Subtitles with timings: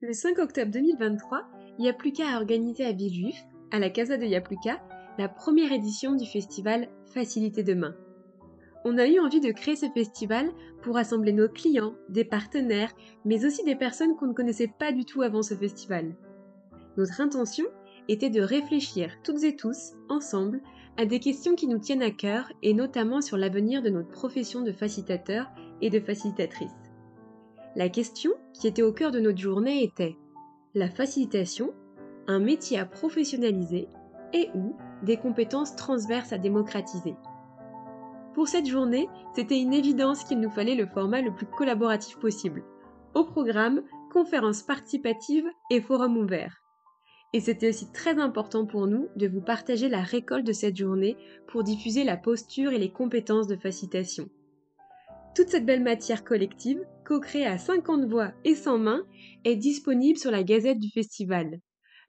[0.00, 1.42] Le 5 octobre 2023,
[1.80, 3.34] Yapluka a organisé à Villejuif,
[3.72, 4.80] à la Casa de Yapluka,
[5.18, 7.96] la première édition du festival Facilité Demain.
[8.84, 12.92] On a eu envie de créer ce festival pour rassembler nos clients, des partenaires,
[13.24, 16.14] mais aussi des personnes qu'on ne connaissait pas du tout avant ce festival.
[16.96, 17.64] Notre intention
[18.06, 20.60] était de réfléchir toutes et tous, ensemble,
[20.96, 24.60] à des questions qui nous tiennent à cœur et notamment sur l'avenir de notre profession
[24.60, 25.50] de facilitateur
[25.82, 26.87] et de facilitatrice.
[27.78, 30.16] La question qui était au cœur de notre journée était
[30.74, 31.72] la facilitation,
[32.26, 33.86] un métier à professionnaliser
[34.32, 34.74] et ou
[35.04, 37.14] des compétences transverses à démocratiser.
[38.34, 42.64] Pour cette journée, c'était une évidence qu'il nous fallait le format le plus collaboratif possible.
[43.14, 46.64] Au programme, conférences participatives et forums ouverts.
[47.32, 51.16] Et c'était aussi très important pour nous de vous partager la récolte de cette journée
[51.46, 54.28] pour diffuser la posture et les compétences de facilitation.
[55.38, 59.06] Toute cette belle matière collective, co-créée à 50 voix et 100 mains,
[59.44, 61.60] est disponible sur la gazette du festival.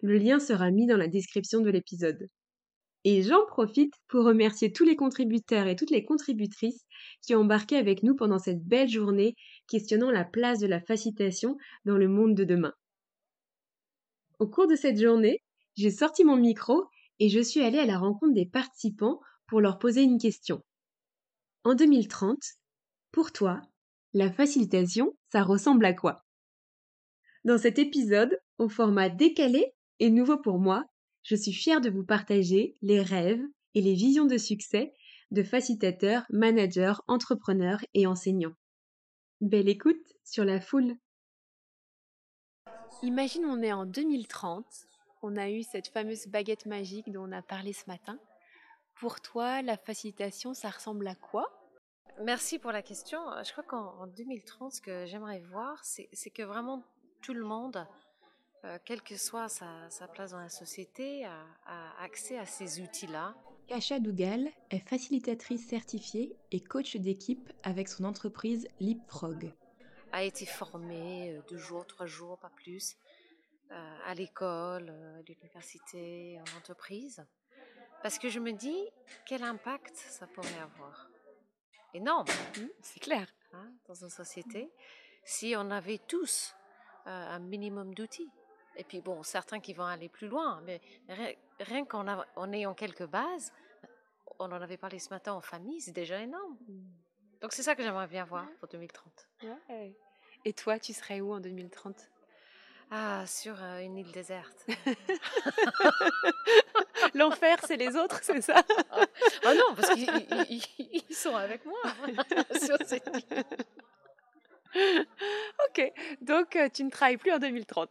[0.02, 2.28] Le lien sera mis dans la description de l'épisode.
[3.04, 6.84] Et j'en profite pour remercier tous les contributeurs et toutes les contributrices
[7.22, 9.36] qui ont embarqué avec nous pendant cette belle journée
[9.68, 12.74] questionnant la place de la facilitation dans le monde de demain.
[14.40, 15.44] Au cours de cette journée,
[15.76, 16.88] j'ai sorti mon micro
[17.20, 20.64] et je suis allée à la rencontre des participants pour leur poser une question.
[21.64, 22.40] En 2030,
[23.12, 23.62] pour toi,
[24.14, 26.26] la facilitation, ça ressemble à quoi?
[27.46, 30.86] Dans cet épisode, au format décalé et nouveau pour moi,
[31.24, 33.44] je suis fière de vous partager les rêves
[33.76, 34.94] et les visions de succès
[35.32, 38.56] de facilitateurs, managers, entrepreneurs et enseignants.
[39.42, 40.96] Belle écoute sur la foule.
[43.04, 44.66] Imagine on est en 2030,
[45.22, 48.20] on a eu cette fameuse baguette magique dont on a parlé ce matin.
[48.96, 51.59] Pour toi, la facilitation, ça ressemble à quoi?
[52.22, 53.20] Merci pour la question.
[53.44, 56.84] Je crois qu'en 2030, ce que j'aimerais voir, c'est que vraiment
[57.22, 57.88] tout le monde,
[58.66, 61.46] euh, quelle que soit sa, place dans la société, a,
[62.02, 63.36] accès à ces outils-là.
[63.68, 69.54] Kacha Dougal est facilitatrice certifiée et coach d'équipe avec son entreprise Leapfrog.
[70.12, 72.98] A été formée euh, deux jours, trois jours, pas plus,
[73.72, 77.24] euh, à l'école, à l'université, en entreprise.
[78.04, 78.78] Parce que je me dis,
[79.26, 81.09] quel impact ça pourrait avoir
[81.94, 84.72] énorme, mmh, c'est clair, hein, dans une société,
[85.24, 86.56] si on avait tous
[87.08, 88.30] euh, un minimum d'outils.
[88.76, 90.80] Et puis bon, certains qui vont aller plus loin, mais
[91.60, 92.06] rien, qu'en
[92.36, 93.52] en ayant quelques bases,
[94.40, 96.58] on en avait parlé ce matin en famille, c'est déjà énorme.
[96.68, 96.80] Mmh.
[97.42, 99.28] Donc c'est ça que j'aimerais bien voir pour 2030.
[100.46, 102.10] Et toi, tu serais où en 2030
[102.92, 104.66] ah, sur euh, une île déserte.
[107.14, 108.64] L'enfer, c'est les autres, c'est ça?
[109.44, 111.78] Ah non, parce qu'ils sont avec moi
[112.62, 113.44] sur cette île.
[115.68, 115.92] Ok,
[116.22, 117.90] donc euh, tu ne travailles plus en 2030.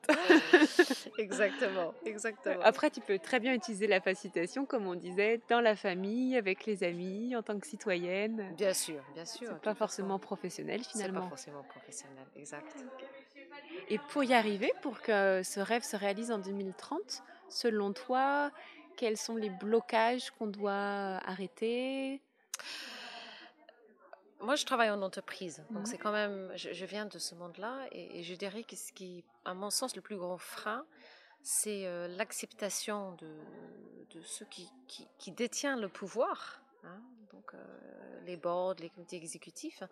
[1.18, 2.60] exactement, exactement.
[2.62, 6.66] Après, tu peux très bien utiliser la facilitation, comme on disait, dans la famille, avec
[6.66, 8.52] les amis, en tant que citoyenne.
[8.56, 9.58] Bien sûr, bien sûr.
[9.60, 11.20] pas forcément professionnel finalement.
[11.20, 12.84] C'est pas forcément professionnel, exact.
[13.90, 18.50] Et pour y arriver, pour que ce rêve se réalise en 2030, selon toi,
[18.96, 20.72] quels sont les blocages qu'on doit
[21.24, 22.20] arrêter?
[24.40, 25.86] Moi, je travaille en entreprise, donc mmh.
[25.86, 29.54] c'est quand même, je, viens de ce monde-là, et, je dirais que ce qui, à
[29.54, 30.84] mon sens, le plus grand frein,
[31.42, 33.36] c'est euh, l'acceptation de,
[34.10, 37.00] de, ceux qui, qui, détiennent le pouvoir, hein,
[37.32, 39.82] donc euh, les boards, les comités exécutifs,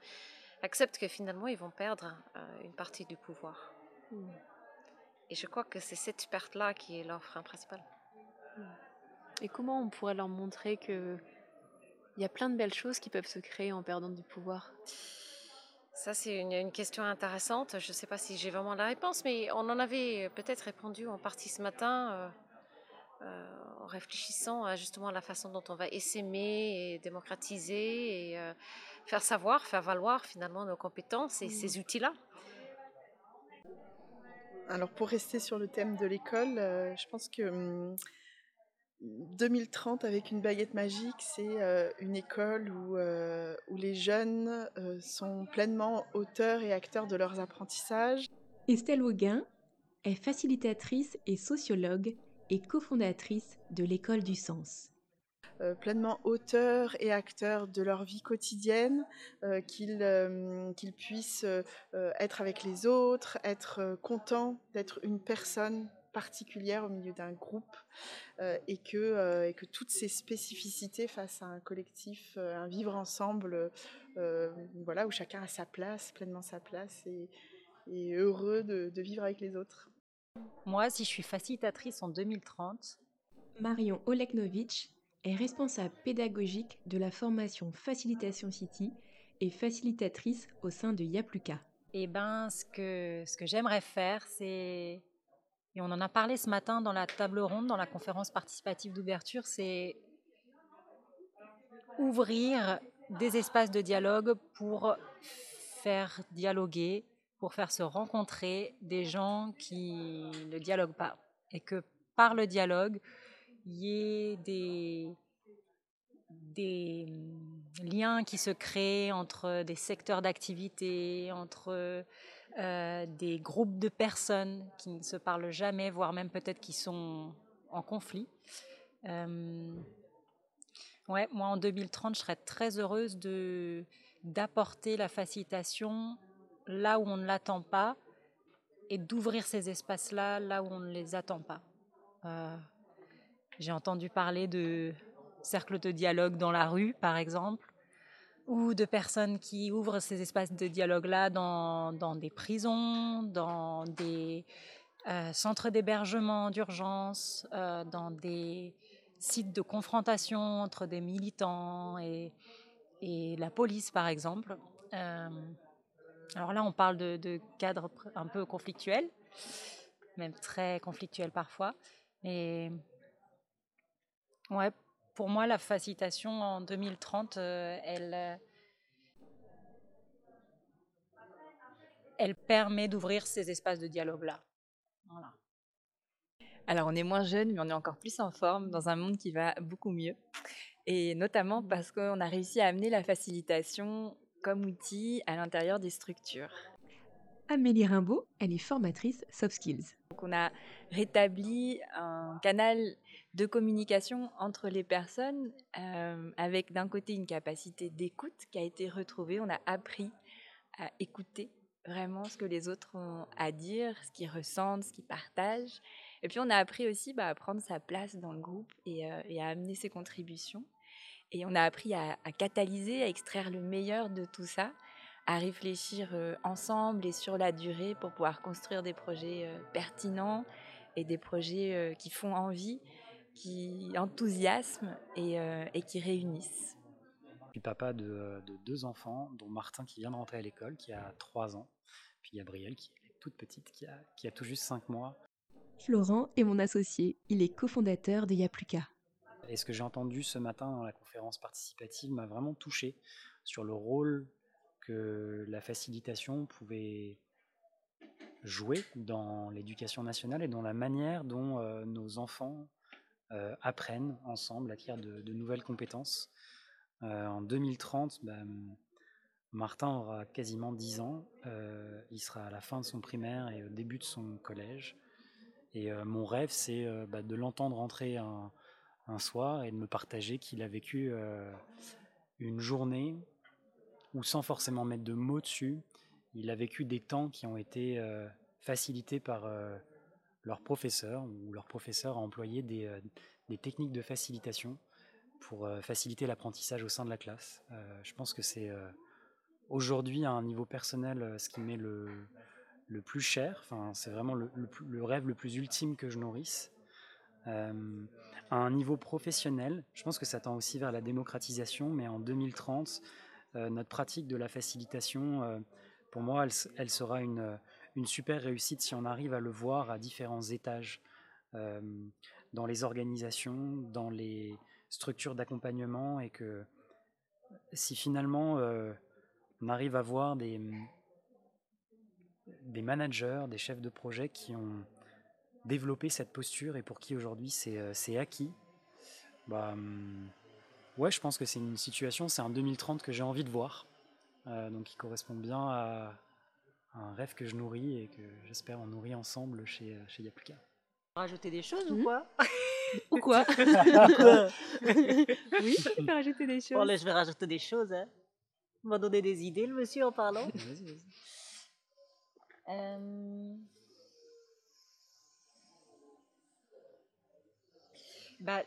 [0.62, 3.75] acceptent que finalement, ils vont perdre euh, une partie du pouvoir.
[5.30, 7.82] Et je crois que c'est cette perte-là qui est leur frein principal.
[8.56, 8.62] Mmh.
[9.42, 11.18] Et comment on pourrait leur montrer que
[12.16, 14.72] il y a plein de belles choses qui peuvent se créer en perdant du pouvoir?
[15.92, 17.78] Ça, c'est une, question intéressante.
[17.78, 21.06] Je ne sais pas si j'ai vraiment la réponse, mais on en avait peut-être répondu
[21.08, 22.28] en partie ce matin euh,
[23.22, 23.46] euh,
[23.80, 28.52] en réfléchissant à justement la façon dont on va essaimer et démocratiser et euh,
[29.06, 31.80] faire savoir, faire valoir finalement nos compétences et ces mmh.
[31.80, 32.12] outils-là.
[34.68, 37.96] Alors pour rester sur le thème de l'école, je pense que hum,
[39.00, 45.46] 2030 avec une baguette magique, c'est euh, une école où, euh, les jeunes euh, sont
[45.46, 48.26] pleinement auteurs et acteurs de leurs apprentissages.
[48.68, 49.44] Estelle Auguin
[50.04, 52.16] est facilitatrice et sociologue
[52.50, 54.90] et cofondatrice de l'école du sens.
[55.80, 59.04] Pleinement auteurs et acteurs de leur vie quotidienne,
[59.66, 61.46] qu'ils qu'ils puissent
[61.94, 67.76] être avec les autres, être contents d'être une personne particulière au milieu d'un groupe
[68.40, 72.66] euh, et, que, euh, et que toutes ces spécificités face à un collectif, euh, un
[72.68, 73.70] vivre ensemble,
[74.86, 77.28] voilà, où chacun a sa place, pleinement sa place et,
[77.86, 79.90] et heureux de, de, vivre avec les autres.
[80.64, 82.98] Moi, si je suis facilitatrice en 2030,
[83.60, 84.88] Marion Oleknovitch
[85.26, 88.92] est responsable pédagogique de la formation Facilitation City
[89.40, 91.58] et facilitatrice au sein de Yapluka.
[91.92, 95.02] Eh ben, ce que, ce que j'aimerais faire, c'est,
[95.74, 98.92] et on en a parlé ce matin dans la table ronde, dans la conférence participative
[98.92, 99.96] d'ouverture, c'est
[101.98, 102.78] ouvrir
[103.10, 107.04] des espaces de dialogue pour faire dialoguer,
[107.38, 111.18] pour faire se rencontrer des gens qui ne dialoguent pas.
[111.50, 111.82] Et que
[112.14, 113.00] par le dialogue,
[113.66, 115.16] y ait des,
[116.30, 117.06] des
[117.82, 122.04] liens qui se créent entre des secteurs d'activité, entre
[122.58, 127.34] euh, des groupes de personnes qui ne se parlent jamais, voire même peut-être qui sont
[127.70, 128.28] en conflit.
[129.04, 129.74] Euh,
[131.08, 133.84] ouais, moi en 2030, je serais très heureuse de
[134.24, 136.16] d'apporter la facilitation
[136.66, 137.94] là où on ne l'attend pas
[138.90, 141.60] et d'ouvrir ces espaces-là là où on ne les attend pas.
[142.24, 142.56] Euh,
[143.58, 144.92] J'ai entendu parler de
[145.42, 147.72] cercles de dialogue dans la rue, par exemple,
[148.46, 154.44] ou de personnes qui ouvrent ces espaces de dialogue-là dans, des prisons, dans des
[155.08, 158.74] euh, centres d'hébergement d'urgence, euh, dans des
[159.18, 162.32] sites de confrontation entre des militants et,
[163.00, 164.56] et la police, par exemple.
[164.92, 165.28] Euh,
[166.34, 169.08] alors là, on parle de, de, cadres un peu conflictuels,
[170.18, 171.74] même très conflictuels parfois.
[172.22, 172.70] Mais
[174.50, 174.70] ouais,
[175.14, 178.38] pour moi, la facilitation en 2030, euh, elle,
[182.18, 184.42] elle permet d'ouvrir ces espaces de dialogue-là.
[185.06, 185.32] Voilà.
[186.66, 189.16] Alors, on est moins jeune, mais on est encore plus en forme dans un monde
[189.16, 190.16] qui va beaucoup mieux.
[190.86, 195.90] Et notamment parce qu'on a réussi à amener la facilitation comme outil à l'intérieur des
[195.90, 196.52] structures.
[197.48, 199.96] Amélie Rimbaud, elle est formatrice soft skills.
[200.16, 200.50] Donc on a
[200.92, 202.78] rétabli un canal
[203.34, 208.88] de communication entre les personnes euh, avec d'un côté une capacité d'écoute qui a été
[208.88, 209.40] retrouvée.
[209.40, 210.10] On a appris
[210.78, 211.50] à écouter
[211.84, 215.82] vraiment ce que les autres ont à dire, ce qu'ils ressentent, ce qu'ils partagent.
[216.22, 219.04] Et puis on a appris aussi bah, à prendre sa place dans le groupe et,
[219.12, 220.64] euh, et, à amener ses contributions.
[221.30, 224.72] Et on a appris à, catalyser, à extraire le meilleur de tout ça,
[225.26, 230.44] à réfléchir euh, ensemble et sur la durée pour pouvoir construire des projets euh, pertinents
[230.96, 232.80] et des projets euh, qui font envie,
[233.34, 236.76] qui enthousiasment et, euh, et qui réunissent.
[237.46, 240.76] Je suis papa de, de, deux enfants, dont Martin qui vient de rentrer à l'école,
[240.76, 241.68] qui a 3 ans,
[242.22, 245.16] puis Gabrielle qui est toute petite, qui a, qui a tout juste 5 mois.
[245.78, 248.88] Florent est mon associé, il est cofondateur de Yapluka.
[249.48, 252.96] Et ce que j'ai entendu ce matin dans la conférence participative m'a vraiment touché
[253.44, 254.26] sur le rôle
[254.86, 257.18] que la facilitation pouvait
[258.44, 262.68] jouer dans l'éducation nationale et dans la manière dont euh, nos enfants
[263.32, 266.30] euh, apprennent ensemble, acquièrent de, de nouvelles compétences.
[267.02, 268.36] Euh, en 2030, bah,
[269.52, 271.24] Martin aura quasiment 10 ans,
[272.10, 274.96] il sera à la fin de son primaire et au début de son collège.
[275.72, 278.50] Et mon rêve, c'est bah, de l'entendre rentrer un,
[279.18, 281.10] soir et de me partager qu'il a vécu
[282.38, 283.16] une journée
[284.16, 285.78] où, sans forcément mettre de mots dessus,
[286.34, 288.26] il a vécu des temps qui ont été euh,
[288.60, 289.76] facilités par euh,
[290.42, 294.78] leur professeur, ou leur professeur a employé des, euh, techniques de facilitation
[295.40, 297.62] pour euh, faciliter l'apprentissage au sein de la classe.
[298.02, 298.70] Je pense que c'est
[299.68, 302.08] aujourd'hui, à un niveau personnel, ce qui m'est le,
[302.88, 303.62] le plus cher.
[303.64, 304.48] Enfin, c'est vraiment le,
[305.04, 306.72] rêve le plus ultime que je nourrisse.
[307.44, 312.18] À un niveau professionnel, je pense que ça tend aussi vers la démocratisation, mais en
[312.18, 313.08] 2030, euh,
[313.54, 315.58] notre pratique de la facilitation, euh,
[316.10, 317.58] pour moi, elle, sera une,
[317.94, 321.00] une super réussite si on arrive à le voir à différents étages,
[321.54, 321.80] euh,
[322.52, 324.56] dans les organisations, dans les
[324.88, 326.64] structures d'accompagnement, et que
[327.72, 328.92] si finalement euh,
[329.60, 330.60] on arrive à voir des,
[332.62, 334.84] des managers, des chefs de projet qui ont
[335.64, 338.52] développé cette posture et pour qui aujourd'hui c'est acquis,
[339.48, 339.74] bah,
[340.98, 343.86] ouais, je pense que c'est une situation, c'est un 2030 que j'ai envie de voir,
[344.46, 346.12] euh, donc qui correspond bien à,
[346.94, 350.54] un rêve que je nourris et que j'espère on nourrit ensemble chez, chez Yapluka.
[351.14, 351.94] Rajouter des choses mmh.
[352.00, 352.26] ou quoi?
[353.10, 353.44] Ou quoi,
[355.60, 356.78] Oui, tu peux rajouter des choses.
[356.78, 357.92] Bon, là, je vais rajouter des choses.
[357.92, 358.06] Hein.
[358.84, 360.46] Il m'a donné des idées, le monsieur, en parlant.
[360.54, 361.02] Vas-y, vas-y.
[362.68, 363.54] Euh...
[368.40, 368.62] Bah,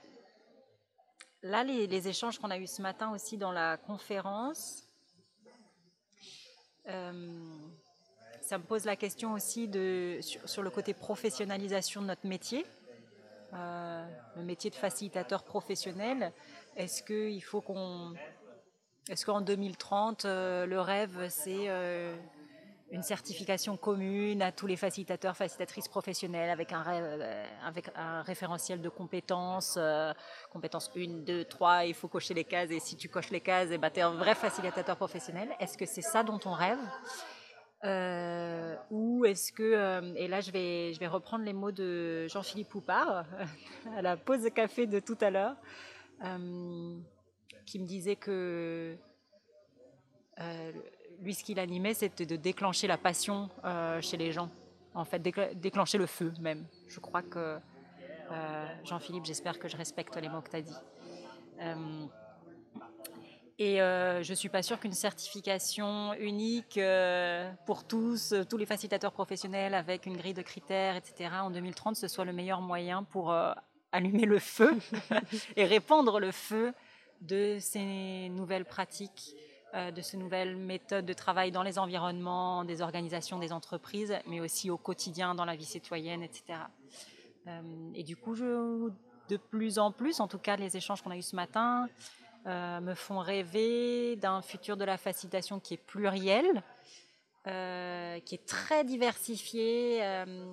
[1.44, 4.84] là, les, échanges qu'on a eus ce matin aussi dans la conférence,
[6.88, 7.38] euh,
[8.42, 12.66] ça me pose la question aussi de, sur, le côté professionnalisation de notre métier,
[13.54, 14.06] euh,
[14.36, 16.32] le métier de facilitateur professionnel.
[16.76, 18.14] Est-ce qu'il faut qu'on.
[19.10, 21.68] Est-ce qu'en 2030, euh, le rêve, c'est
[22.92, 26.84] une certification commune à tous les facilitateurs, facilitatrices professionnelles avec un,
[27.96, 29.78] un référentiel de compétences,
[30.52, 33.70] compétences 1, 2, 3, il faut cocher les cases et si tu coches les cases,
[33.72, 35.50] eh ben, tu es un vrai facilitateur professionnel.
[35.60, 36.80] Est-ce que c'est ça dont on rêve?
[37.86, 42.28] Euh, ou est-ce que, euh, et là je vais, je vais reprendre les mots de
[42.28, 43.26] Jean-Philippe Poupard
[43.96, 45.56] à la pause de café de tout à l'heure,
[46.26, 46.98] euh,
[47.66, 48.98] qui me disait que
[51.22, 53.50] lui ce qu'il animait c'était de déclencher la passion
[54.02, 54.50] chez les gens,
[54.94, 56.66] en fait déclencher le feu même.
[56.88, 57.58] Je crois que
[58.84, 60.76] Jean-Philippe, j'espère que je respecte les mots que tu as dit.
[63.62, 68.56] Et euh, je ne suis pas sûre qu'une certification unique euh, pour tous, euh, tous
[68.56, 72.62] les facilitateurs professionnels avec une grille de critères, etc., en 2030, ce soit le meilleur
[72.62, 73.36] moyen pour
[73.92, 74.78] allumer le feu
[75.58, 76.74] et répandre le feu
[77.20, 79.36] de ces nouvelles pratiques,
[79.74, 84.70] de ces nouvelles méthodes de travail dans les environnements, des organisations, des entreprises, mais aussi
[84.70, 86.60] au quotidien dans la vie citoyenne, etc.
[87.94, 91.22] et du coup, de plus en plus, en tout cas les échanges qu'on a eus
[91.22, 91.88] ce matin,
[92.48, 96.64] euh, me font rêver d'un futur de la facilitation qui est pluriel,
[97.48, 100.46] euh, qui est très diversifié, euh,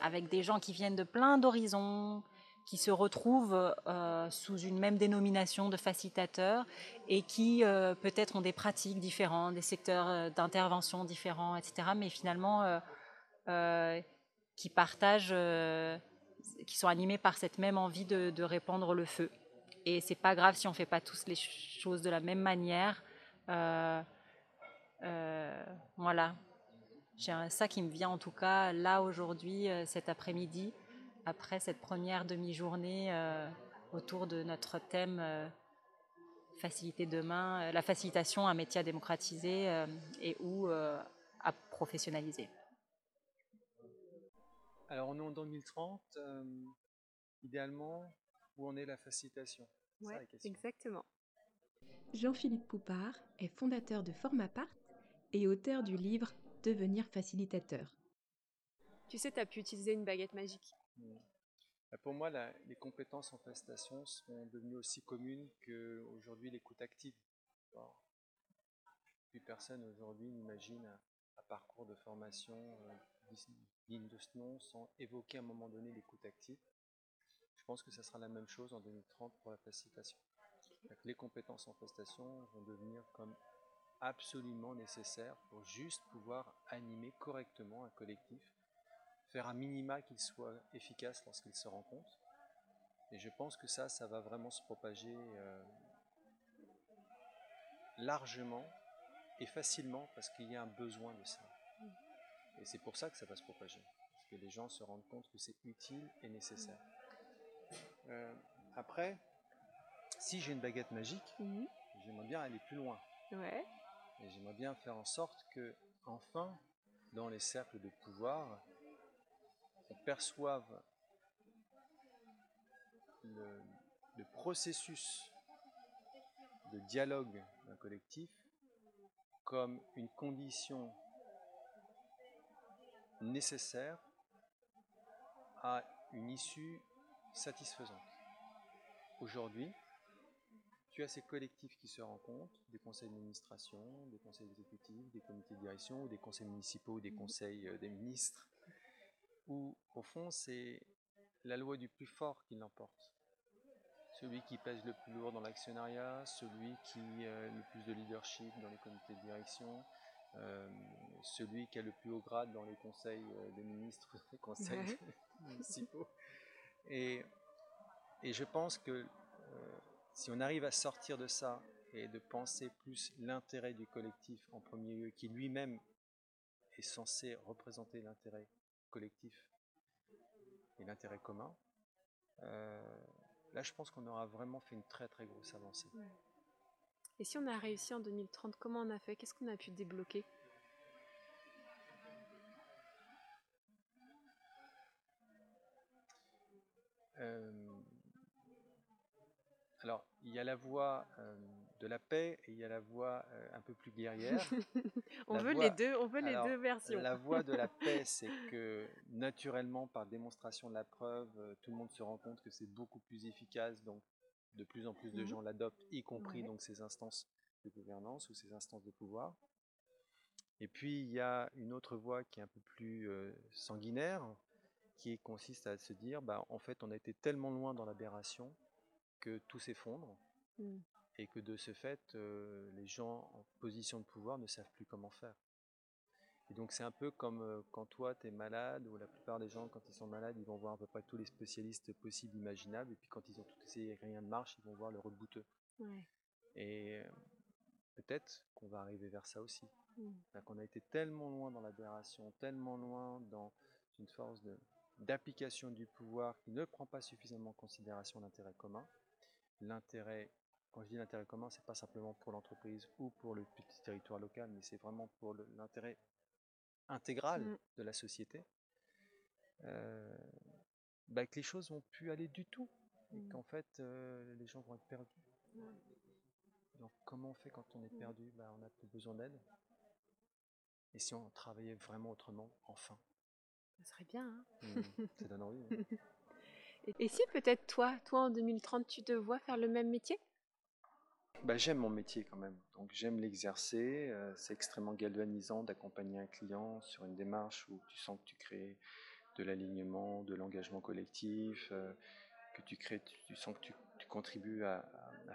[0.00, 2.22] avec des gens qui viennent de plein d'horizons,
[2.66, 3.74] qui se retrouvent
[4.30, 6.64] sous une même dénomination de facilitateurs
[7.08, 7.62] et qui
[8.00, 11.88] peut-être ont des pratiques différentes, des secteurs d'intervention différents, etc.
[11.94, 12.80] Mais finalement,
[14.56, 15.34] qui partagent,
[16.66, 19.30] qui sont animés par cette même envie de répandre le feu.
[19.86, 23.02] Et c'est pas grave si on fait pas tous les choses de la même manière.
[23.48, 24.02] Euh,
[25.02, 25.64] euh,
[25.96, 26.34] voilà.
[27.16, 30.72] J'ai ça qui me vient en tout cas là aujourd'hui, euh, cet après-midi,
[31.26, 33.12] après cette première demi-journée
[33.92, 35.50] autour de notre thème
[36.56, 39.84] faciliter demain, la facilitation, un métier à démocratiser
[40.20, 42.48] et ou à professionnaliser.
[44.88, 46.18] Alors on est en 2030.
[47.42, 48.14] idéalement,
[48.56, 49.68] où en est la facilitation?
[50.00, 51.04] Ouais, exactement.
[52.12, 54.68] Jean-Philippe Poupard est fondateur de Formapart
[55.32, 57.86] et auteur du livre Devenir facilitateur.
[59.08, 60.74] Tu sais, tu as pu utiliser une baguette magique.
[60.96, 62.30] Bah, pour moi,
[62.66, 67.14] les compétences en facilitation sont devenues aussi communes qu'aujourd'hui l'écoute active.
[69.30, 70.98] plus personne aujourd'hui n'imagine un,
[71.48, 73.34] parcours de formation euh,
[73.86, 76.58] digne de ce nom sans évoquer à un moment donné l'écoute active.
[77.54, 80.18] Je pense que ça sera la même chose en 2030 pour la facilitation.
[81.04, 82.24] Les compétences en facilitation
[82.54, 83.34] vont devenir comme
[84.00, 88.42] absolument nécessaires pour juste pouvoir animer correctement un collectif,
[89.34, 92.20] faire un minima qu'il soit efficace lorsqu'il se rencontre.
[93.10, 95.62] Et je pense que ça, ça va vraiment se propager euh,
[97.98, 98.64] largement
[99.40, 101.40] et facilement parce qu'il y a un besoin de ça.
[102.60, 105.06] Et c'est pour ça que ça va se propager, parce que les gens se rendent
[105.08, 106.78] compte que c'est utile et nécessaire.
[108.10, 108.32] Euh,
[108.76, 109.18] après,
[110.20, 111.66] si j'ai une baguette magique, mhm.
[112.04, 113.00] j'aimerais bien aller plus loin.
[113.32, 115.74] Et j'aimerais bien faire en sorte que,
[116.06, 116.56] enfin,
[117.14, 118.60] dans les cercles de pouvoir,
[119.90, 120.82] on perçoive
[123.22, 123.62] le,
[124.16, 125.32] le processus
[126.72, 128.30] de dialogue d'un collectif
[129.44, 130.92] comme une condition
[133.20, 133.98] nécessaire
[135.62, 136.80] à une issue
[137.32, 137.96] satisfaisante.
[139.20, 139.72] Aujourd'hui,
[140.90, 145.54] tu as ces collectifs qui se rencontrent, des conseils d'administration, des conseils exécutifs, des comités
[145.54, 148.46] de direction, des conseils municipaux, des conseils euh, des ministres,
[149.48, 150.80] où au fond c'est
[151.44, 153.12] la loi du plus fort qui l'emporte.
[154.20, 158.52] Celui qui pèse le plus lourd dans l'actionnariat, celui qui a le plus de leadership
[158.60, 159.84] dans les comités de direction,
[160.36, 160.68] euh,
[161.22, 164.98] celui qui a le plus haut grade dans les conseils euh, des ministres, les conseils
[165.40, 166.06] municipaux.
[166.88, 167.24] Et,
[168.22, 169.04] je pense que euh,
[170.14, 171.60] si on arrive à sortir de ça
[171.92, 175.78] et de penser plus l'intérêt du collectif en premier lieu, qui lui-même
[176.78, 178.46] est censé représenter l'intérêt
[178.94, 179.44] collectif
[180.78, 181.52] et l'intérêt commun,
[182.44, 182.80] euh,
[183.52, 185.88] là je pense qu'on aura vraiment fait une très très grosse avancée.
[187.18, 189.16] Et si on a réussi en 2030, comment on a fait?
[189.16, 190.24] Qu'est-ce qu'on a pu débloquer?
[197.18, 197.52] Euh,
[199.80, 201.36] alors, il y a la voie, euh,
[201.84, 204.40] de la paix et il y a la voie euh, un peu plus guerrière.
[205.28, 206.98] on La veut les deux, on veut les alors, deux versions.
[206.98, 211.70] La voie de la paix, c'est que naturellement, par démonstration de la preuve, euh, tout
[211.70, 214.02] le monde se rend compte que c'est beaucoup plus efficace, donc
[214.54, 215.26] de plus en plus de Mhm.
[215.26, 216.46] gens l'adoptent, y compris Ouais.
[216.46, 217.28] donc ces instances
[217.64, 219.34] de gouvernance ou ces instances de pouvoir.
[220.60, 224.22] Et puis il y a une autre voie qui est un peu plus euh, sanguinaire,
[224.96, 228.50] qui consiste à se dire, bah, en fait, on a été tellement loin dans l'aberration
[229.20, 230.16] que tout s'effondre
[230.58, 230.78] Mm.
[231.16, 234.86] Et que de ce fait, euh, les gens en position de pouvoir ne savent plus
[234.86, 235.34] comment faire.
[236.50, 239.38] Et donc c'est un peu comme euh, quand toi tu es malade, ou la plupart
[239.38, 241.92] des gens quand ils sont malades, ils vont voir à peu près tous les spécialistes
[241.94, 244.74] possibles, imaginables, et puis quand ils ont tout essayé et rien ne marche, ils vont
[244.74, 245.44] voir le route bouteux.
[245.78, 246.04] Ouais.
[246.56, 247.04] Et euh,
[247.94, 249.64] peut-être qu'on va arriver vers ça aussi.
[249.96, 250.10] Mm.
[250.26, 253.52] C'est-à-dire qu'on a été tellement loin dans l'aberration, tellement loin dans
[253.98, 254.58] une force de-
[254.98, 258.86] d'application du pouvoir qui ne prend pas suffisamment en considération l'intérêt commun.
[259.60, 260.30] L'intérêt,
[260.74, 264.18] quand je dis l'intérêt commun, c'est pas simplement pour l'entreprise ou pour le petit territoire
[264.18, 265.96] local, mais c'est vraiment pour l'intérêt
[266.88, 267.56] intégral Mm.
[267.78, 268.44] de la société.
[269.64, 270.16] Euh,
[271.08, 272.68] bah, que les choses vont plus aller du tout
[273.12, 273.28] et Mm.
[273.30, 275.22] qu'en fait euh, les gens vont être perdus.
[276.80, 277.98] Donc comment on fait quand on est Mm.
[277.98, 278.32] perdu?
[278.34, 279.38] Bah, On n'a plus besoin d'aide.
[280.94, 282.98] Et si on travaillait vraiment autrement, enfin
[283.78, 284.26] Ça serait bien.
[284.26, 284.44] hein.
[285.22, 285.62] Ça donne envie.
[285.64, 285.96] hein.
[286.86, 290.18] Et, et si peut-être toi, toi en 2030, tu te vois faire le même métier?
[291.42, 294.08] Bah, j'aime mon métier quand même, donc j'aime l'exercer.
[294.08, 298.34] euh, c'est extrêmement galvanisant d'accompagner un client sur une démarche où tu sens que tu
[298.36, 298.78] crées
[299.36, 301.92] de l'alignement, de l'engagement collectif, euh,
[302.54, 304.84] que tu crées, tu, tu sens que tu, tu contribues à,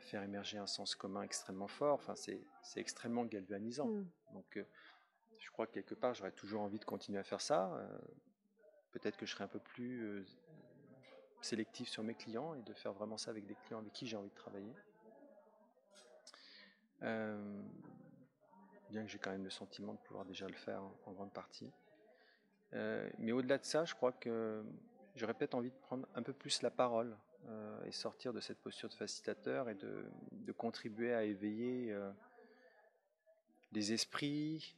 [0.01, 1.96] faire émerger un sens commun extrêmement fort.
[1.96, 2.41] Enfin, c'est
[2.77, 3.88] extrêmement galvanisant.
[3.88, 4.10] Mm.
[4.34, 4.63] Donc, euh,
[5.38, 7.72] je crois que quelque part, j'aurais toujours envie de continuer à faire ça.
[8.91, 10.25] Peut-être que je serai un peu plus
[11.41, 14.18] sélectif sur mes clients et de faire vraiment ça avec des clients avec qui j'ai
[14.18, 14.74] envie de travailler.
[17.03, 17.62] Euh,
[18.89, 21.72] bien que j'ai quand même le sentiment de pouvoir déjà le faire en, grande partie.
[22.74, 24.63] Euh, mais au-delà de ça, je crois que
[25.15, 27.15] j'aurais peut-être envie de prendre un peu plus la parole
[27.48, 30.05] euh, et sortir de cette posture de facilitateur et de,
[30.57, 31.96] contribuer à éveiller
[33.72, 34.75] les esprits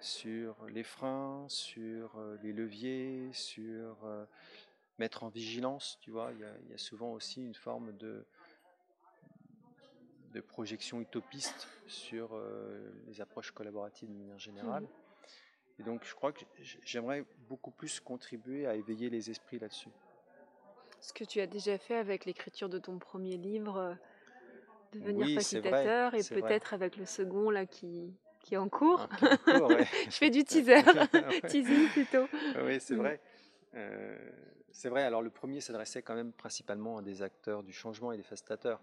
[0.00, 3.96] sur les freins, sur les leviers, sur
[4.98, 5.98] mettre en vigilance.
[6.00, 8.24] Tu vois, il y a souvent aussi une forme de
[10.30, 14.86] de projection utopiste sur euh, les approches collaboratives de manière générale.
[15.78, 16.44] Et donc, je crois que
[16.84, 19.88] j'aimerais beaucoup plus contribuer à éveiller les esprits là-dessus.
[21.00, 23.94] Ce que tu as déjà fait avec l'écriture de ton premier livre, euh,
[24.92, 28.12] devenir Oui, c'est vrai, facilitateur, et peut-être avec le second là qui,
[28.42, 29.08] qui est en cours.
[29.10, 29.86] Ah, qui est en cours, ouais.
[30.04, 30.74] Je fais du teaser,
[31.14, 31.40] Ouais.
[31.48, 32.26] teasing plutôt.
[32.62, 32.98] Oui, c'est Mm.
[32.98, 33.20] vrai.
[33.74, 34.30] Euh,
[34.72, 35.02] c'est vrai.
[35.04, 38.80] Alors, le premier s'adressait quand même principalement à des acteurs du changement et des facilitateurs.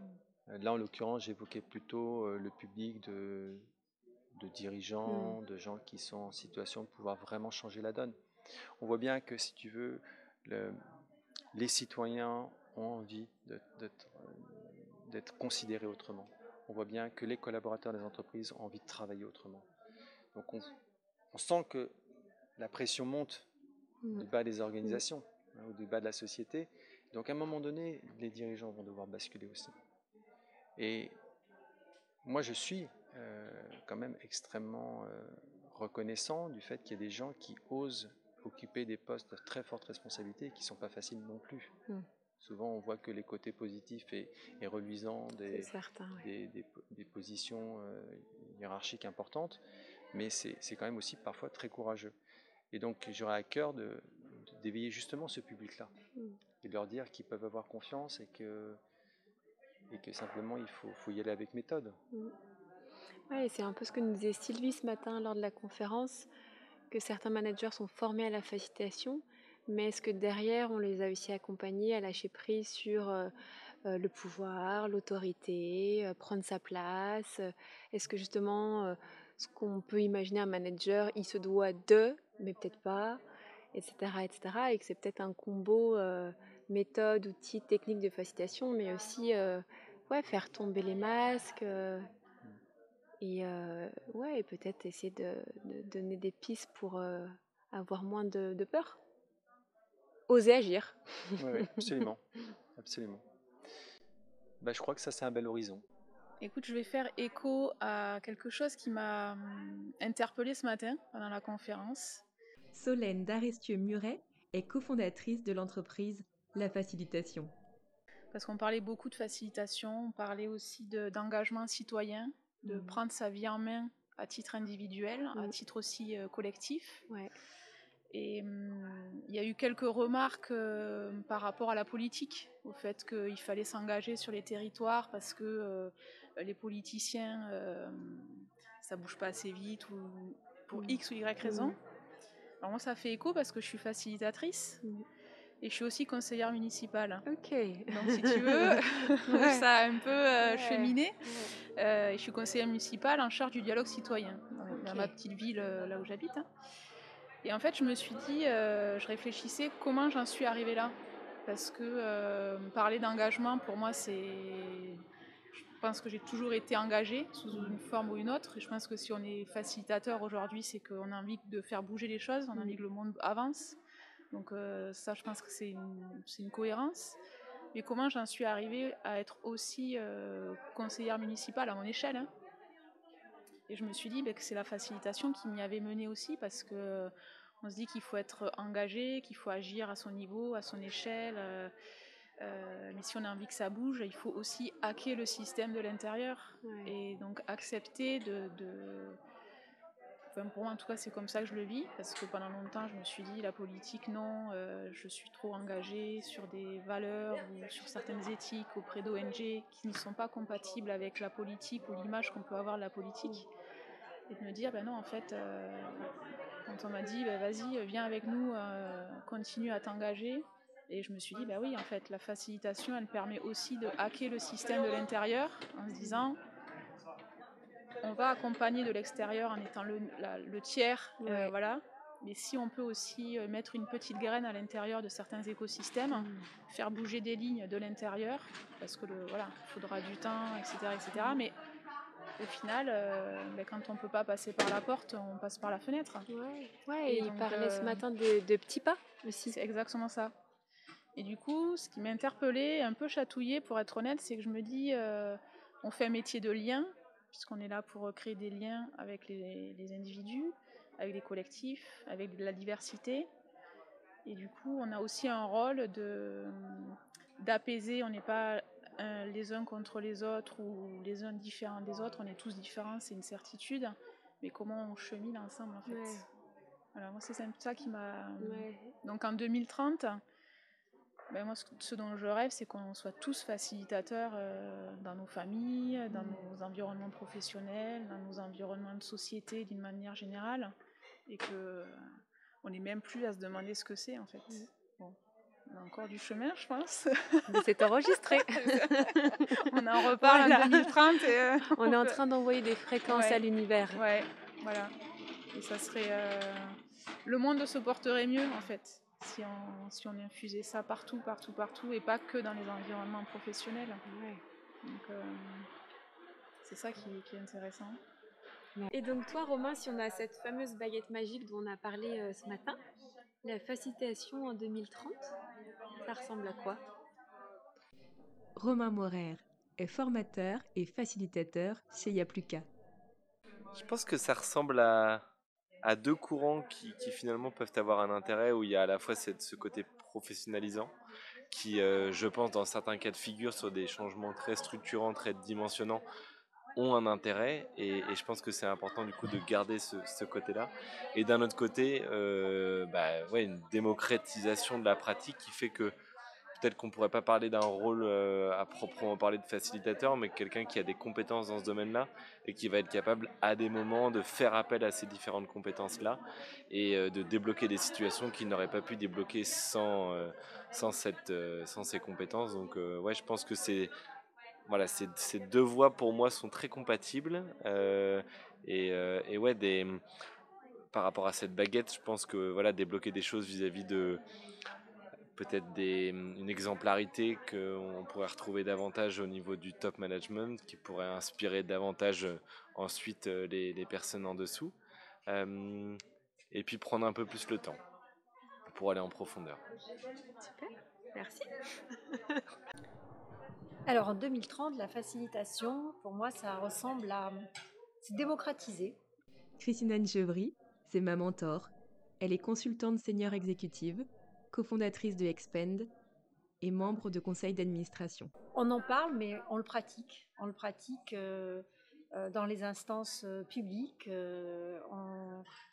[0.49, 3.55] Euh, Là, en l'occurrence, j'évoquais plutôt euh, le public de,
[4.41, 8.13] de dirigeants, de gens qui sont en situation de pouvoir vraiment changer la donne.
[8.81, 9.99] On voit bien que, si tu veux,
[10.45, 10.73] le-
[11.55, 13.87] les citoyens ont envie d'être euh,
[15.11, 16.27] d'être considérés autrement.
[16.67, 19.63] On voit bien que les collaborateurs des entreprises ont envie de travailler autrement.
[20.35, 20.59] Donc, on,
[21.33, 21.89] on sent que
[22.59, 23.43] la pression monte
[24.03, 24.19] Mm.
[24.19, 25.23] du bas des organisations
[25.57, 26.67] hein, ou du bas de la société.
[27.13, 29.69] Donc à un moment donné, les dirigeants vont devoir basculer aussi.
[30.77, 31.11] Et
[32.25, 33.49] moi, je suis euh,
[33.87, 35.27] quand même extrêmement euh,
[35.75, 38.09] reconnaissant du fait qu'il y ait des gens qui osent
[38.43, 41.71] occuper des postes de très forte responsabilité et qui ne sont pas faciles non plus.
[41.89, 41.99] Mm.
[42.39, 44.29] Souvent, on voit que les côtés positifs et,
[44.61, 46.07] et reluisants des, certain,
[47.11, 48.01] positions euh,
[48.59, 49.59] hiérarchiques importantes,
[50.13, 52.13] mais c'est quand même aussi parfois très courageux.
[52.71, 53.99] Et donc j'aurais à cœur de-
[54.45, 56.21] de- d'éveiller justement ce public-là Mm.
[56.63, 58.75] et de leur dire qu'ils peuvent avoir confiance et que,
[59.91, 61.91] et que simplement il faut, faut y aller avec méthode.
[63.31, 65.51] Ouais, et c'est un peu ce que nous disait Sylvie ce matin lors de la
[65.51, 66.27] conférence,
[66.89, 69.21] que certains managers sont formés à la facilitation,
[69.67, 73.27] mais est-ce que derrière on les a aussi accompagnés à lâcher prise sur euh,
[73.85, 77.41] euh, le pouvoir, l'autorité, euh, prendre sa place?
[77.91, 78.95] Est-ce que justement
[79.35, 83.19] ce qu'on peut imaginer un manager, il se doit de, mais peut-être pas,
[83.75, 84.39] etc., etc.,
[84.71, 85.97] et que c'est peut-être un combo
[86.69, 89.61] euh, méthode, outils, techniques de facilitation, mais aussi euh,
[90.11, 91.63] ouais, faire tomber les masques.
[91.63, 91.99] euh,
[93.19, 95.33] et euh, ouais, et peut-être essayer de,
[95.65, 97.25] de donner des pistes pour euh,
[97.71, 98.99] avoir moins de, de peur.
[100.29, 100.95] Oser agir.
[101.31, 102.17] Oui, oui, absolument.
[102.77, 103.19] absolument.
[104.61, 105.81] Bah, je crois que ça, c'est un bel horizon.
[106.41, 111.29] Écoute, je vais faire écho à quelque chose qui m'a hum, interpellée ce matin pendant
[111.29, 112.21] la conférence.
[112.73, 114.21] Solène Daristieux-Muret
[114.53, 116.23] est cofondatrice de l'entreprise
[116.57, 117.47] La Facilitation.
[118.33, 122.31] parce qu'on parlait beaucoup de facilitation, on parlait aussi d'engagement citoyen,
[122.63, 122.85] de Mhm.
[122.85, 125.49] prendre sa vie en main à titre individuel, à Mhm.
[125.51, 127.03] titre aussi euh, collectif.
[127.09, 127.29] Ouais.
[128.11, 132.73] Et hum, il y a eu quelques remarques euh, par rapport à la politique, au
[132.73, 135.89] fait qu'il fallait s'engager sur les territoires parce que euh,
[136.37, 137.89] les politiciens, euh,
[138.81, 139.99] ça bouge pas assez vite ou
[140.67, 140.89] pour Mhm.
[140.89, 141.73] X ou Y raison.
[142.59, 144.81] Alors moi, ça fait écho parce que je suis facilitatrice.
[145.61, 147.21] Et je suis aussi conseillère municipale.
[147.27, 147.51] Ok.
[147.51, 148.69] Donc si tu veux,
[149.33, 149.53] Ouais.
[149.53, 150.57] ça a un peu euh, Ouais.
[150.57, 151.13] cheminé.
[151.79, 154.39] Euh, et je suis conseillère municipale en charge du dialogue citoyen
[154.85, 156.31] dans- ma petite ville euh, là où j'habite.
[156.37, 156.45] hein.
[157.45, 160.89] Et en fait, je me suis dit, euh, je réfléchissais comment j'en suis arrivée là.
[161.45, 164.25] Parce que euh, parler d'engagement, pour moi, c'est.
[165.53, 168.57] Je pense que j'ai toujours été engagée sous une forme ou une autre.
[168.57, 171.83] Et je pense que si on est facilitateur aujourd'hui, c'est qu'on a envie de faire
[171.83, 173.75] bouger les choses, on a envie que le monde avance.
[174.33, 177.15] Donc, euh, ça, je pense que c'est une, cohérence.
[177.75, 182.27] Mais comment j'en suis arrivée à être aussi euh, conseillère municipale à mon échelle hein?
[183.69, 186.37] Et je me suis dit ben, que c'est la facilitation qui m'y avait mené aussi
[186.37, 187.09] parce que
[187.63, 190.79] on se dit qu'il faut être engagé, qu'il faut agir à son niveau, à son
[190.81, 191.35] échelle.
[191.37, 191.69] euh,
[192.41, 195.73] euh, mais si on a envie que ça bouge, il faut aussi hacker le système
[195.73, 196.83] de l'intérieur Ouais.
[196.85, 199.09] et donc accepter de, de-
[200.37, 202.25] Enfin, pour moi, en tout cas, c'est comme ça que je le vis, parce que
[202.27, 206.45] pendant longtemps, je me suis dit, la politique, non, euh, je suis trop engagée sur
[206.47, 211.31] des valeurs ou sur certaines éthiques auprès d'ONG qui ne sont pas compatibles avec la
[211.31, 213.47] politique ou l'image qu'on peut avoir de la politique.
[214.29, 215.81] Et de me dire, ben non, en fait, euh,
[216.67, 220.43] quand on m'a dit, ben vas-y, viens avec nous, euh, continue à t'engager.
[220.89, 223.87] Et je me suis dit, ben oui, en fait, la facilitation, elle permet aussi de
[223.97, 226.35] hacker le système de l'intérieur en se disant,
[228.03, 231.79] on va accompagner de l'extérieur en étant le, la- le tiers, euh, voilà.
[232.23, 236.11] Mais si on peut aussi euh, mettre une petite graine à l'intérieur de certains écosystèmes,
[236.11, 236.39] Mhm.
[236.71, 238.39] faire bouger des lignes de l'intérieur,
[238.79, 241.25] parce que le, voilà, il faudra du temps, etc., etc.
[241.35, 241.51] Mais
[242.41, 245.69] au final, euh, ben, quand on peut pas passer par la porte, on passe par
[245.69, 246.17] la fenêtre.
[246.29, 249.51] Ouais, ouais, et Et il parlait ce matin de, de petits pas aussi.
[249.51, 250.31] C'est exactement ça.
[251.15, 254.41] Et du coup, ce qui m'a interpellée, un peu chatouillée pour être honnête, c'est que
[254.43, 255.35] je me dis, euh,
[255.83, 256.85] on fait un métier de lien,
[257.29, 260.51] puisqu'on est là pour créer des liens avec les, les individus,
[260.99, 263.27] avec les collectifs, avec la diversité.
[264.25, 266.45] Et du coup, on a aussi un rôle de
[267.39, 268.03] d'apaiser.
[268.03, 268.61] On n'est pas
[268.99, 272.19] euh, les uns contre les autres ou les uns différents des autres.
[272.21, 273.89] On est tous différents, c'est une certitude.
[274.41, 275.95] Mais comment on chemine ensemble en fait?
[275.95, 276.17] Ouais.
[276.93, 278.27] Voilà, moi c'est ça qui m'a.
[278.39, 278.77] Ouais.
[279.05, 280.05] Donc en 2030,
[281.33, 286.01] ben moi ce, dont je rêve, c'est qu'on soit tous facilitateurs euh, dans nos familles,
[286.11, 290.71] dans nos environnements professionnels, dans nos environnements de société d'une manière générale,
[291.27, 291.85] et que euh,
[292.63, 294.41] on n'est même plus à se demander ce que c'est en fait.
[294.99, 295.13] Bon,
[295.73, 297.07] on a encore du chemin, je pense.
[297.49, 298.37] Mais c'est enregistré.
[299.73, 300.65] on en reparle Voilà.
[300.65, 301.15] en 2030.
[301.23, 303.33] Et, euh, On est en train d'envoyer des fréquences Ouais.
[303.33, 303.89] à l'univers.
[303.99, 304.23] Ouais,
[304.63, 304.89] voilà.
[305.57, 306.07] Et ça serait.
[306.09, 306.39] euh,
[307.25, 311.51] Le monde se porterait mieux, en fait, si on, si on infusait ça partout, partout,
[311.51, 313.89] partout, et pas que dans les environnements professionnels.
[314.83, 315.21] Donc, euh,
[316.63, 317.91] c'est ça qui, qui est intéressant.
[318.91, 322.19] Et donc toi, Romain, si on a cette fameuse baguette magique dont on a parlé
[322.19, 322.77] euh, ce matin,
[323.43, 325.13] la facilitation en 2030,
[326.05, 326.77] ça ressemble à quoi?
[328.55, 329.37] Romain Morer
[329.77, 332.61] est formateur et facilitateur chez Yapluka.
[333.75, 335.23] Je pense que ça ressemble à,
[335.83, 338.99] à deux courants qui, finalement peuvent avoir un intérêt où il y a à la
[338.99, 340.89] fois ce côté professionnalisant
[341.49, 345.33] qui, euh, je pense, dans certains cas de figure, sur des changements très structurants, très
[345.33, 346.01] dimensionnants,
[346.75, 349.95] ont un intérêt et, et je pense que c'est important du coup de garder ce,
[350.05, 350.69] ce côté-là.
[351.15, 355.91] Et d'un autre côté, euh, bah, ouais, une démocratisation de la pratique qui fait que
[356.59, 360.65] peut-être qu'on pourrait pas parler d'un rôle euh, à proprement parler de facilitateur, mais quelqu'un
[360.65, 362.07] qui a des compétences dans ce domaine-là
[362.45, 366.19] et qui va être capable à des moments de faire appel à ces différentes compétences-là
[366.71, 370.29] et euh, de débloquer des situations qu'il n'aurait pas pu débloquer sans, euh,
[370.71, 371.33] sans, cette,
[371.65, 372.53] sans ces compétences.
[372.53, 373.89] Donc ouais, je pense que c'est
[374.67, 377.43] voilà, ces, ces deux voies pour moi sont très compatibles
[378.67, 378.87] et,
[379.29, 379.85] et ouais, des,
[380.91, 384.19] par rapport à cette baguette, je pense que voilà, débloquer des choses vis-à-vis de
[385.37, 391.05] peut-être des, une exemplarité qu'on pourrait retrouver davantage au niveau du top management, qui pourrait
[391.05, 392.41] inspirer davantage euh,
[392.75, 394.73] ensuite euh, les, les personnes en dessous,
[395.29, 395.97] Euh,
[396.53, 397.75] et puis prendre un peu plus le temps
[398.75, 399.57] pour aller en profondeur.
[400.39, 400.69] Super,
[401.13, 401.43] merci.
[403.87, 407.31] Alors en 2030, la facilitation, pour moi, ça ressemble à
[408.01, 408.95] c'est démocratiser.
[409.59, 410.53] Christine Chevry,
[410.89, 411.69] c'est ma mentor.
[412.21, 414.05] Elle est consultante senior exécutive,
[414.57, 415.85] cofondatrice de Expend
[416.63, 418.31] et membre de conseil d'administration.
[418.55, 420.27] On en parle, mais on le pratique.
[420.39, 421.61] On le pratique euh,
[422.15, 424.09] euh, dans les instances euh, publiques.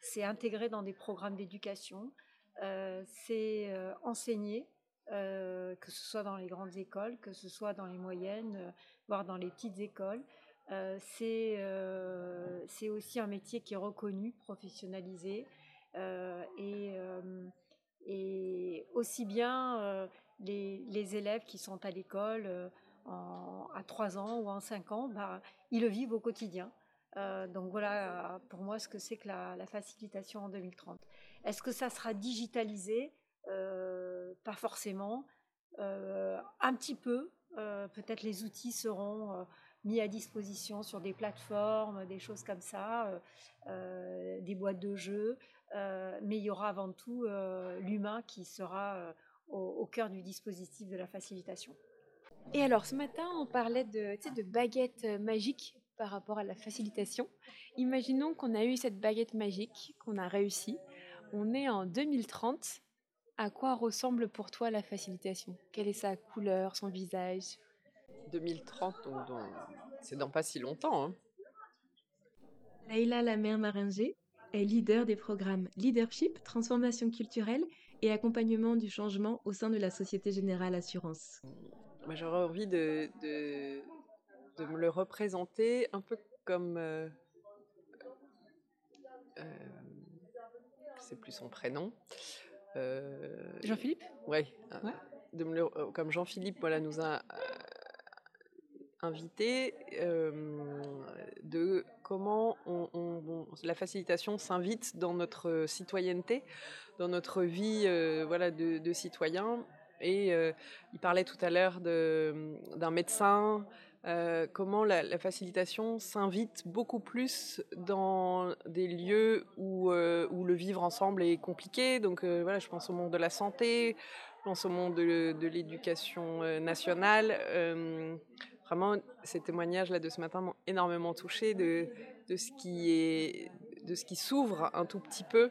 [0.03, 2.13] c'est intégré dans des programmes d'éducation.
[3.07, 4.69] c'est enseigné,
[5.07, 8.75] que ce soit dans les grandes écoles, que ce soit dans les moyennes,
[9.09, 10.23] voire dans les petites écoles.
[10.99, 11.59] c'est
[12.91, 15.47] aussi un métier qui est reconnu, professionnalisé.
[15.97, 16.95] et,
[18.07, 20.09] et aussi bien
[20.41, 22.69] les, élèves qui sont à l'école euh,
[23.07, 25.41] à 3 ans ou en 5 ans, bah,
[25.71, 26.71] ils le vivent au quotidien.
[27.17, 31.01] Euh, donc voilà pour moi ce que c'est que la, facilitation en 2030.
[31.45, 33.13] Est-ce que ça sera digitalisé?
[33.49, 35.27] Euh, Pas forcément.
[35.79, 37.31] un petit peu.
[37.57, 39.47] Peut-être les outils seront
[39.85, 43.11] mis à disposition sur des plateformes, des choses comme ça,
[43.67, 45.39] des boîtes de jeux.
[45.73, 47.27] Mais il y aura avant tout
[47.81, 49.15] l'humain qui sera
[49.49, 51.75] au, cœur du dispositif de la facilitation.
[52.53, 57.29] Et alors, ce matin, on parlait de, de baguette magique par rapport à la facilitation.
[57.77, 60.79] Imaginons qu'on a eu cette baguette magique, qu'on a réussi.
[61.33, 62.81] On est en 2030.
[63.37, 65.57] À quoi ressemble pour toi la facilitation?
[65.73, 67.59] Quelle est sa couleur, son visage?
[68.31, 69.09] 2030,
[70.01, 71.05] c'est dans pas si longtemps.
[71.05, 71.15] Hein.
[72.89, 74.17] Laïla Lamère Maringer
[74.55, 77.65] est leader des programmes Leadership, Transformation culturelle
[78.03, 81.43] et accompagnement du changement au sein de la Société Générale Assurance
[82.11, 83.81] J'aurais envie de, de,
[84.59, 86.77] de, me le représenter un peu comme...
[86.77, 87.09] Euh,
[89.39, 89.43] euh,
[91.01, 91.93] c'est plus son prénom.
[92.77, 94.05] Euh, Jean-Philippe?
[94.27, 94.39] Oui.
[94.83, 94.93] Ouais.
[95.33, 97.23] De me euh, comme Jean-Philippe voilà, nous a
[99.05, 99.75] invité
[101.43, 102.57] de comment
[103.63, 106.43] la facilitation s'invite dans notre citoyenneté
[106.99, 109.65] dans notre vie euh, voilà, de, citoyen.
[110.01, 110.53] Et euh,
[110.93, 113.65] il parlait tout à l'heure d'un médecin,
[114.05, 121.23] euh, comment la, facilitation s'invite beaucoup plus dans des lieux où, où, le vivre ensemble
[121.23, 122.01] est compliqué.
[122.01, 123.97] Donc voilà, je pense au monde de la santé,
[124.39, 128.21] je pense au monde de, de l'éducation nationale.
[128.67, 131.89] Vraiment, ces témoignages-là de ce matin m'ont énormément touché de,
[132.29, 133.51] de ce qui est
[133.85, 135.51] de ce qui s'ouvre un tout petit peu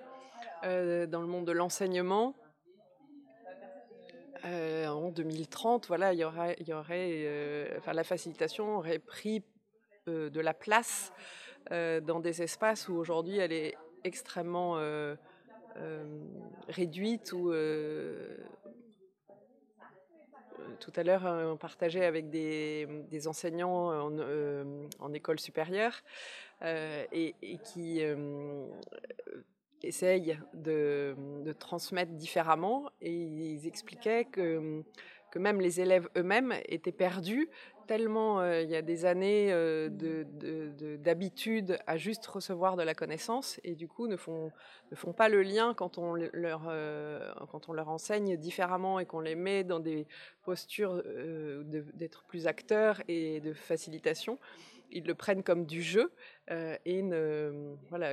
[0.63, 2.35] euh, dans le monde de l'enseignement.
[4.45, 8.99] Euh, en 2030, voilà, il y aurait, il y aurait euh, enfin, la facilitation aurait
[8.99, 9.43] pris
[10.05, 11.13] de la place
[11.69, 14.77] dans des espaces où aujourd'hui elle est extrêmement
[16.67, 17.53] réduite ou
[20.79, 24.17] tout à l'heure, on partageait avec des, enseignants en,
[24.99, 26.01] en, école supérieure
[26.61, 28.01] et, qui
[29.83, 31.15] essayent de,
[31.59, 32.89] transmettre différemment.
[33.01, 34.83] Et ils expliquaient que,
[35.31, 37.49] que même les élèves eux-mêmes étaient perdus
[37.85, 39.89] tellement euh, il y a des années euh,
[40.97, 44.51] d'habitude à juste recevoir de la connaissance et du coup ne font,
[44.91, 49.05] ne font pas le lien quand on leur, euh, quand on leur enseigne différemment et
[49.05, 50.07] qu'on les met dans des
[50.43, 51.01] postures
[51.65, 54.39] d'être plus acteurs et de facilitation
[54.91, 56.11] ils le prennent comme du jeu
[56.85, 58.11] et ne, voilà,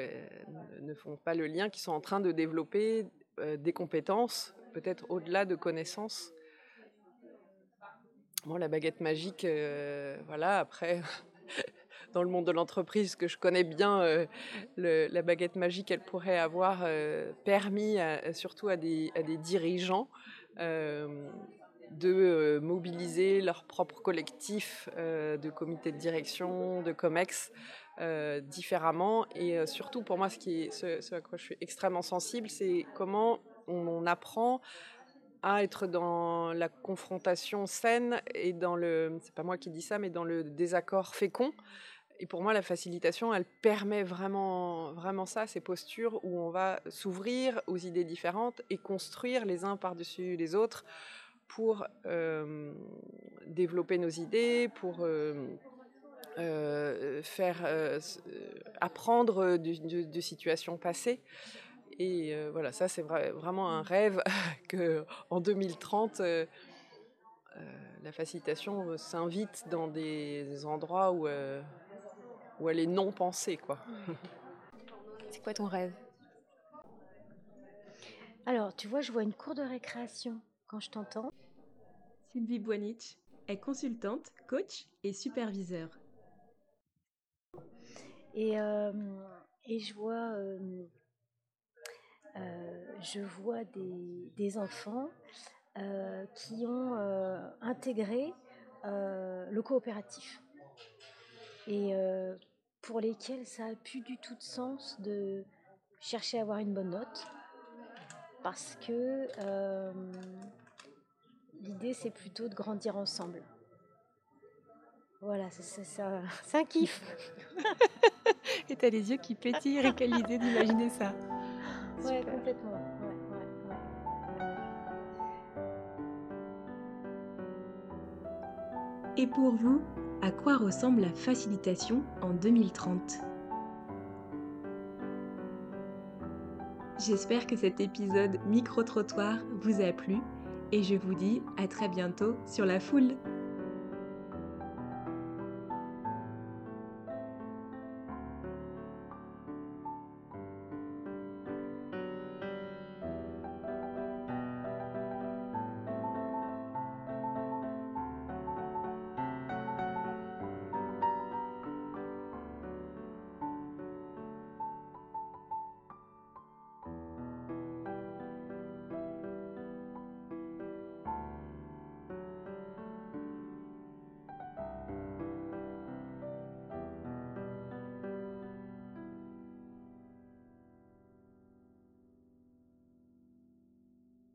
[0.81, 3.05] ne font pas le lien qu'ils sont en train de développer
[3.59, 6.33] des compétences, peut-être au-delà de connaissances.
[8.46, 11.03] Bon, la baguette magique, euh, voilà, après,
[12.12, 14.26] dans le monde de l'entreprise que je connais bien,
[14.76, 16.85] la baguette magique, elle pourrait avoir
[17.44, 17.98] permis
[18.33, 20.09] surtout à des, à des dirigeants
[21.90, 27.53] de euh, mobiliser leur propre collectif euh, de comités de direction, de COMEX
[28.00, 29.26] euh, différemment.
[29.35, 32.87] Et surtout, pour moi, ce, qui est, ce, à quoi je suis extrêmement sensible, c'est
[32.94, 34.61] comment on, apprend
[35.42, 39.98] à être dans la confrontation saine et dans le, c'est pas moi qui dis ça,
[39.98, 41.53] mais dans le désaccord fécond.
[42.22, 46.81] Et pour moi, la facilitation, elle permet vraiment, vraiment ça, ces postures où on va
[46.90, 50.85] s'ouvrir aux idées différentes et construire les uns par-dessus les autres
[51.48, 52.72] pour euh,
[53.46, 55.46] développer nos idées, pour euh,
[56.38, 57.66] euh, faire
[58.81, 61.20] apprendre de, situations passées.
[62.03, 64.23] Et voilà, ça c'est vraiment un rêve
[64.69, 66.21] que en 2030,
[68.03, 71.29] la facilitation s'invite dans des endroits où,
[72.59, 73.59] où elle est non pensée.
[73.59, 73.79] Quoi.
[75.31, 75.93] C'est quoi ton rêve?
[78.47, 81.33] Alors, tu vois, je vois une cour de récréation quand je t'entends.
[82.33, 83.17] Sylvie Boinich
[83.49, 85.89] est consultante, coach et superviseur.
[88.35, 88.93] Et, euh,
[89.67, 90.87] et je vois, euh, euh,
[93.01, 95.09] je vois des, des enfants
[95.79, 98.35] euh, qui ont euh, intégré
[98.85, 100.43] euh, le coopératif
[101.69, 101.95] et
[102.83, 105.45] pour lesquels ça a plus du tout de sens de
[106.01, 107.27] chercher à avoir une bonne note
[108.43, 109.29] parce que
[111.61, 113.40] l'idée c'est plutôt de grandir ensemble.
[115.21, 116.03] Voilà, c'est
[116.55, 117.01] un kiff.
[118.69, 121.12] Et t'as les yeux qui pétillent rien qu'à l'idée d'imaginer ça.
[122.05, 122.81] Ouais, complètement.
[129.17, 129.81] Et pour vous,
[130.23, 133.19] à quoi ressemble la facilitation en 2030
[136.99, 140.19] J'espère que cet épisode micro-trottoir vous a plu
[140.73, 143.17] et je vous dis à très bientôt sur la foule.